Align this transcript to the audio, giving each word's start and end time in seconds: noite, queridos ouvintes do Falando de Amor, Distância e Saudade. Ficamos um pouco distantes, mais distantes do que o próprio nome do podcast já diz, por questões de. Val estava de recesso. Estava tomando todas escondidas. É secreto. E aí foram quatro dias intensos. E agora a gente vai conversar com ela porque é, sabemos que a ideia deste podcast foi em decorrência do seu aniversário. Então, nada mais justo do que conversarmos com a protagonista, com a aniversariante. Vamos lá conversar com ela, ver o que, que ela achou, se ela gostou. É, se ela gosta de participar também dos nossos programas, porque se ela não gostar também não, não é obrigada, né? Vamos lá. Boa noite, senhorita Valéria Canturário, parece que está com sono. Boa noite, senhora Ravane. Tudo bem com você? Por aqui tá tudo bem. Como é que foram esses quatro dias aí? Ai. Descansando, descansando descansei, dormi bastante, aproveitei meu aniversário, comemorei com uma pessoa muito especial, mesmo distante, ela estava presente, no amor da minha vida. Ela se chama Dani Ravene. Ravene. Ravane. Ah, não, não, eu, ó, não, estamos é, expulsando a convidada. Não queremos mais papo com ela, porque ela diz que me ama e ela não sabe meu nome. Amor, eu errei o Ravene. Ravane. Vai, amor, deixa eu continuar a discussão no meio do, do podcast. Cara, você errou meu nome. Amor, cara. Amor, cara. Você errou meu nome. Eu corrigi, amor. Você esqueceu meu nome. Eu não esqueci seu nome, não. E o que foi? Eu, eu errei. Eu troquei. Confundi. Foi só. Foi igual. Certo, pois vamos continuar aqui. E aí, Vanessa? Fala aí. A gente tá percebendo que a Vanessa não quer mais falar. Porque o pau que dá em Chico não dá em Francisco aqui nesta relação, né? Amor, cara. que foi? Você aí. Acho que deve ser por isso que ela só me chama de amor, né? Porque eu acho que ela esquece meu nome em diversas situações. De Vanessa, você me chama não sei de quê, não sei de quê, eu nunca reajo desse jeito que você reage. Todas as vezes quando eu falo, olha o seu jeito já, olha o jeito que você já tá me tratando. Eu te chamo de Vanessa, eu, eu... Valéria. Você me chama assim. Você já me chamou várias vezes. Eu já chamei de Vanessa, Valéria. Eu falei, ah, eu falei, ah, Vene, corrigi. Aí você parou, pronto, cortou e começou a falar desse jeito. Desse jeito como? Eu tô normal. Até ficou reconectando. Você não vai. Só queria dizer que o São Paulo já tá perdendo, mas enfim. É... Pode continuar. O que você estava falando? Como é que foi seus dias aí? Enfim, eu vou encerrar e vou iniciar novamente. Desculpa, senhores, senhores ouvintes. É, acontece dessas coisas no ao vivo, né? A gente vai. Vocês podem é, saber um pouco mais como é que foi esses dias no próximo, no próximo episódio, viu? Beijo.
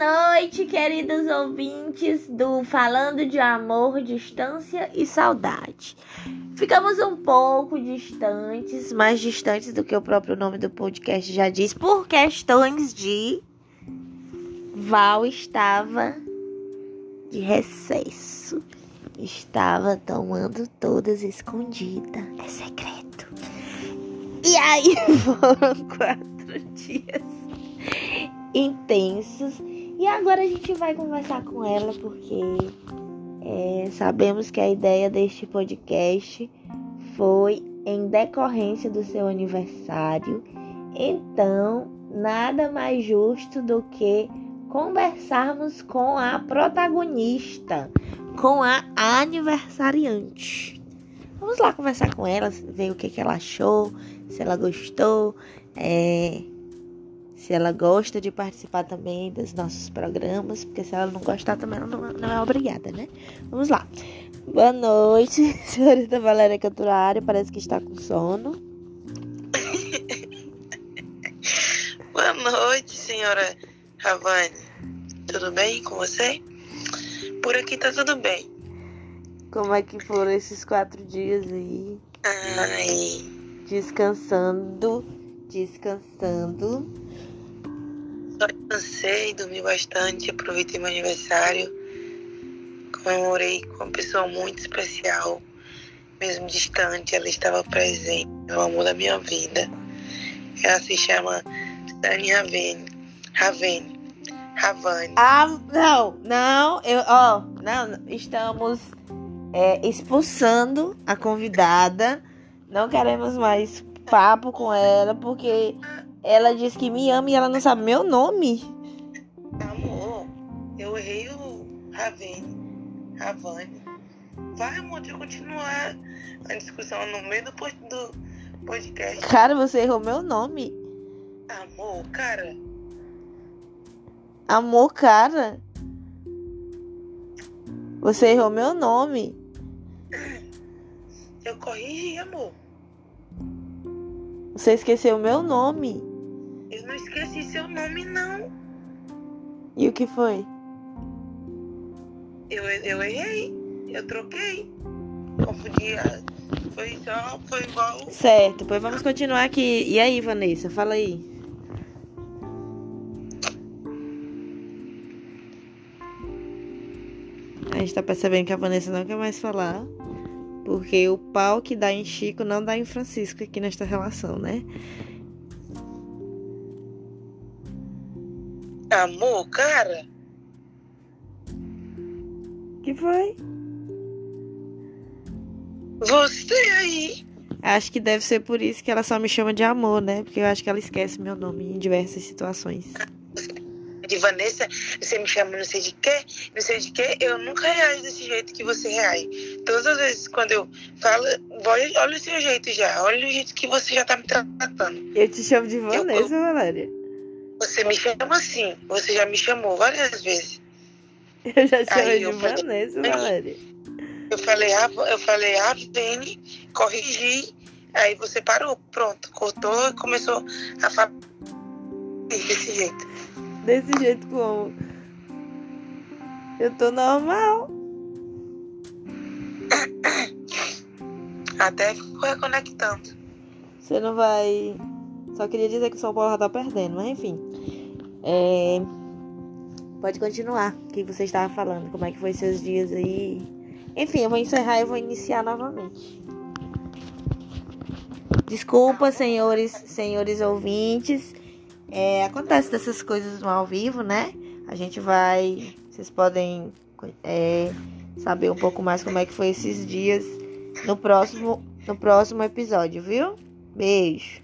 noite, 0.00 0.64
queridos 0.64 1.26
ouvintes 1.30 2.26
do 2.26 2.64
Falando 2.64 3.26
de 3.26 3.38
Amor, 3.38 4.00
Distância 4.00 4.90
e 4.94 5.04
Saudade. 5.04 5.94
Ficamos 6.56 6.98
um 7.00 7.18
pouco 7.18 7.78
distantes, 7.78 8.94
mais 8.94 9.20
distantes 9.20 9.74
do 9.74 9.84
que 9.84 9.94
o 9.94 10.00
próprio 10.00 10.34
nome 10.36 10.56
do 10.56 10.70
podcast 10.70 11.30
já 11.30 11.50
diz, 11.50 11.74
por 11.74 12.08
questões 12.08 12.94
de. 12.94 13.42
Val 14.74 15.26
estava 15.26 16.16
de 17.30 17.40
recesso. 17.40 18.62
Estava 19.18 19.98
tomando 19.98 20.66
todas 20.80 21.22
escondidas. 21.22 22.24
É 22.42 22.48
secreto. 22.48 23.28
E 24.46 24.56
aí 24.56 24.94
foram 25.20 25.88
quatro 25.90 26.58
dias 26.74 27.22
intensos. 28.54 29.60
E 30.00 30.06
agora 30.06 30.40
a 30.40 30.46
gente 30.46 30.72
vai 30.72 30.94
conversar 30.94 31.44
com 31.44 31.62
ela 31.62 31.92
porque 31.92 32.40
é, 33.42 33.90
sabemos 33.90 34.50
que 34.50 34.58
a 34.58 34.66
ideia 34.66 35.10
deste 35.10 35.46
podcast 35.46 36.50
foi 37.18 37.62
em 37.84 38.08
decorrência 38.08 38.88
do 38.88 39.04
seu 39.04 39.28
aniversário. 39.28 40.42
Então, 40.94 41.86
nada 42.10 42.72
mais 42.72 43.04
justo 43.04 43.60
do 43.60 43.82
que 43.90 44.26
conversarmos 44.70 45.82
com 45.82 46.16
a 46.16 46.38
protagonista, 46.38 47.90
com 48.40 48.62
a 48.62 48.82
aniversariante. 48.96 50.80
Vamos 51.38 51.58
lá 51.58 51.74
conversar 51.74 52.14
com 52.14 52.26
ela, 52.26 52.48
ver 52.48 52.90
o 52.90 52.94
que, 52.94 53.10
que 53.10 53.20
ela 53.20 53.34
achou, 53.34 53.92
se 54.30 54.40
ela 54.40 54.56
gostou. 54.56 55.36
É, 55.76 56.40
se 57.40 57.52
ela 57.54 57.72
gosta 57.72 58.20
de 58.20 58.30
participar 58.30 58.84
também 58.84 59.32
dos 59.32 59.54
nossos 59.54 59.88
programas, 59.88 60.62
porque 60.62 60.84
se 60.84 60.94
ela 60.94 61.10
não 61.10 61.22
gostar 61.22 61.56
também 61.56 61.80
não, 61.80 62.12
não 62.12 62.30
é 62.30 62.42
obrigada, 62.42 62.92
né? 62.92 63.08
Vamos 63.44 63.70
lá. 63.70 63.88
Boa 64.46 64.74
noite, 64.74 65.54
senhorita 65.64 66.20
Valéria 66.20 66.58
Canturário, 66.58 67.22
parece 67.22 67.50
que 67.50 67.58
está 67.58 67.80
com 67.80 67.96
sono. 67.96 68.52
Boa 72.12 72.34
noite, 72.34 72.94
senhora 72.94 73.56
Ravane. 73.96 74.50
Tudo 75.26 75.50
bem 75.50 75.82
com 75.82 75.94
você? 75.94 76.42
Por 77.42 77.56
aqui 77.56 77.78
tá 77.78 77.90
tudo 77.90 78.16
bem. 78.16 78.50
Como 79.50 79.72
é 79.72 79.80
que 79.80 79.98
foram 80.04 80.30
esses 80.30 80.62
quatro 80.62 81.02
dias 81.04 81.50
aí? 81.50 81.98
Ai. 82.22 83.24
Descansando, 83.66 85.02
descansando 85.48 87.08
descansei, 88.48 89.34
dormi 89.34 89.62
bastante, 89.62 90.30
aproveitei 90.30 90.78
meu 90.78 90.88
aniversário, 90.88 91.72
comemorei 93.02 93.62
com 93.62 93.84
uma 93.84 93.92
pessoa 93.92 94.26
muito 94.28 94.60
especial, 94.60 95.40
mesmo 96.20 96.46
distante, 96.46 97.16
ela 97.16 97.28
estava 97.28 97.64
presente, 97.64 98.30
no 98.48 98.60
amor 98.60 98.84
da 98.84 98.94
minha 98.94 99.18
vida. 99.18 99.68
Ela 100.62 100.80
se 100.80 100.96
chama 100.96 101.42
Dani 102.00 102.32
Ravene. 102.32 102.84
Ravene. 103.32 104.00
Ravane. 104.60 105.14
Ah, 105.16 105.58
não, 105.72 106.16
não, 106.22 106.82
eu, 106.82 107.02
ó, 107.06 107.40
não, 107.62 107.98
estamos 108.08 108.78
é, 109.54 109.86
expulsando 109.86 110.96
a 111.06 111.16
convidada. 111.16 112.22
Não 112.68 112.88
queremos 112.88 113.38
mais 113.38 113.82
papo 114.04 114.52
com 114.52 114.72
ela, 114.72 115.14
porque 115.14 115.74
ela 116.22 116.54
diz 116.54 116.76
que 116.76 116.90
me 116.90 117.10
ama 117.10 117.30
e 117.30 117.34
ela 117.34 117.48
não 117.48 117.60
sabe 117.60 117.82
meu 117.82 118.04
nome. 118.04 118.62
Amor, 119.60 120.26
eu 120.78 120.96
errei 120.96 121.28
o 121.30 121.66
Ravene. 121.92 122.60
Ravane. 123.18 123.82
Vai, 124.56 124.78
amor, 124.78 125.00
deixa 125.00 125.14
eu 125.14 125.18
continuar 125.18 125.96
a 126.48 126.54
discussão 126.54 126.98
no 127.06 127.28
meio 127.28 127.44
do, 127.44 127.50
do 127.50 128.66
podcast. 128.66 129.20
Cara, 129.28 129.54
você 129.54 129.80
errou 129.80 130.00
meu 130.00 130.22
nome. 130.22 130.72
Amor, 131.48 132.06
cara. 132.12 132.56
Amor, 134.48 134.92
cara. 134.92 135.60
Você 138.00 138.28
errou 138.28 138.48
meu 138.48 138.72
nome. 138.72 139.36
Eu 141.44 141.56
corrigi, 141.58 142.18
amor. 142.18 142.52
Você 144.54 144.74
esqueceu 144.74 145.18
meu 145.18 145.42
nome. 145.42 146.09
Eu 146.70 146.86
não 146.86 146.94
esqueci 146.94 147.42
seu 147.42 147.66
nome, 147.66 148.04
não. 148.04 148.50
E 149.76 149.88
o 149.88 149.92
que 149.92 150.06
foi? 150.06 150.44
Eu, 152.48 152.64
eu 152.64 153.02
errei. 153.02 153.52
Eu 153.88 154.06
troquei. 154.06 154.70
Confundi. 155.44 155.96
Foi 156.74 156.98
só. 157.04 157.40
Foi 157.46 157.62
igual. 157.62 158.10
Certo, 158.10 158.64
pois 158.64 158.80
vamos 158.80 159.02
continuar 159.02 159.44
aqui. 159.44 159.84
E 159.88 159.98
aí, 159.98 160.20
Vanessa? 160.20 160.70
Fala 160.70 160.94
aí. 160.94 161.20
A 167.72 167.78
gente 167.78 167.94
tá 167.94 168.02
percebendo 168.02 168.46
que 168.46 168.52
a 168.52 168.56
Vanessa 168.56 168.92
não 168.92 169.04
quer 169.04 169.16
mais 169.16 169.40
falar. 169.40 169.84
Porque 170.64 171.08
o 171.08 171.18
pau 171.18 171.60
que 171.60 171.74
dá 171.74 171.92
em 171.92 172.04
Chico 172.04 172.44
não 172.44 172.64
dá 172.64 172.78
em 172.78 172.84
Francisco 172.84 173.42
aqui 173.42 173.58
nesta 173.58 173.84
relação, 173.84 174.38
né? 174.38 174.62
Amor, 178.90 179.48
cara. 179.50 180.04
que 182.82 182.94
foi? 182.94 183.36
Você 186.00 186.54
aí. 186.54 187.26
Acho 187.62 187.92
que 187.92 188.00
deve 188.00 188.24
ser 188.24 188.40
por 188.40 188.60
isso 188.62 188.82
que 188.82 188.90
ela 188.90 189.02
só 189.02 189.18
me 189.18 189.28
chama 189.28 189.52
de 189.52 189.62
amor, 189.62 190.00
né? 190.00 190.22
Porque 190.22 190.40
eu 190.40 190.46
acho 190.46 190.62
que 190.62 190.70
ela 190.70 190.78
esquece 190.78 191.20
meu 191.20 191.36
nome 191.36 191.64
em 191.64 191.78
diversas 191.78 192.24
situações. 192.24 192.86
De 194.08 194.16
Vanessa, 194.16 194.66
você 195.00 195.18
me 195.18 195.26
chama 195.28 195.56
não 195.56 195.64
sei 195.64 195.82
de 195.82 195.92
quê, 195.92 196.24
não 196.52 196.60
sei 196.60 196.78
de 196.78 196.90
quê, 196.90 197.16
eu 197.20 197.38
nunca 197.38 197.70
reajo 197.70 198.02
desse 198.02 198.24
jeito 198.24 198.52
que 198.52 198.64
você 198.64 198.88
reage. 198.88 199.28
Todas 199.64 199.86
as 199.86 199.98
vezes 199.98 200.26
quando 200.26 200.50
eu 200.50 200.68
falo, 201.00 201.24
olha 201.96 202.16
o 202.16 202.18
seu 202.18 202.40
jeito 202.40 202.72
já, 202.72 203.04
olha 203.04 203.24
o 203.24 203.30
jeito 203.30 203.54
que 203.54 203.68
você 203.68 203.94
já 203.94 204.04
tá 204.04 204.16
me 204.16 204.24
tratando. 204.24 205.12
Eu 205.14 205.28
te 205.28 205.44
chamo 205.44 205.68
de 205.68 205.78
Vanessa, 205.78 206.12
eu, 206.12 206.22
eu... 206.22 206.28
Valéria. 206.28 206.99
Você 207.60 207.84
me 207.84 207.94
chama 207.94 208.36
assim. 208.36 208.76
Você 208.88 209.14
já 209.14 209.26
me 209.26 209.36
chamou 209.36 209.76
várias 209.76 210.22
vezes. 210.22 210.60
Eu 211.44 211.66
já 211.66 211.84
chamei 211.84 212.18
de 212.18 212.32
Vanessa, 212.32 213.00
Valéria. 213.00 213.56
Eu 214.30 214.38
falei, 214.38 214.72
ah, 214.72 214.88
eu 215.10 215.18
falei, 215.18 215.56
ah, 215.56 215.74
Vene, 215.92 216.40
corrigi. 216.72 217.52
Aí 217.94 218.14
você 218.14 218.40
parou, 218.40 218.78
pronto, 218.92 219.28
cortou 219.32 219.88
e 219.88 219.92
começou 219.94 220.44
a 220.80 220.90
falar 220.90 221.10
desse 222.28 222.76
jeito. 222.76 223.08
Desse 223.64 223.90
jeito 223.98 224.24
como? 224.28 224.72
Eu 226.60 226.70
tô 226.76 226.92
normal. 226.92 227.68
Até 231.58 231.94
ficou 231.94 232.20
reconectando. 232.20 233.10
Você 233.80 233.98
não 233.98 234.14
vai. 234.14 234.76
Só 235.36 235.48
queria 235.48 235.68
dizer 235.68 235.90
que 235.90 235.96
o 235.96 235.98
São 236.00 236.14
Paulo 236.14 236.30
já 236.30 236.38
tá 236.38 236.48
perdendo, 236.48 236.94
mas 236.94 237.08
enfim. 237.08 237.49
É... 238.22 238.80
Pode 240.00 240.18
continuar. 240.18 240.74
O 240.74 240.92
que 240.92 241.02
você 241.02 241.24
estava 241.24 241.52
falando? 241.52 241.90
Como 241.90 242.04
é 242.04 242.12
que 242.12 242.18
foi 242.18 242.32
seus 242.32 242.62
dias 242.62 242.90
aí? 242.92 243.46
Enfim, 243.96 244.20
eu 244.20 244.30
vou 244.30 244.38
encerrar 244.38 244.80
e 244.80 244.84
vou 244.84 244.96
iniciar 244.96 245.42
novamente. 245.42 246.22
Desculpa, 248.46 249.12
senhores, 249.12 249.70
senhores 249.86 250.40
ouvintes. 250.40 251.34
É, 251.90 252.24
acontece 252.24 252.70
dessas 252.70 253.02
coisas 253.02 253.40
no 253.40 253.48
ao 253.48 253.66
vivo, 253.66 254.02
né? 254.02 254.32
A 254.68 254.74
gente 254.74 255.00
vai. 255.00 255.74
Vocês 255.90 256.08
podem 256.08 256.72
é, 257.22 257.72
saber 258.16 258.50
um 258.50 258.56
pouco 258.56 258.82
mais 258.82 259.02
como 259.02 259.18
é 259.18 259.26
que 259.26 259.32
foi 259.32 259.48
esses 259.48 259.86
dias 259.86 260.24
no 260.86 260.96
próximo, 260.96 261.62
no 261.86 261.96
próximo 261.96 262.42
episódio, 262.42 263.02
viu? 263.02 263.34
Beijo. 263.74 264.42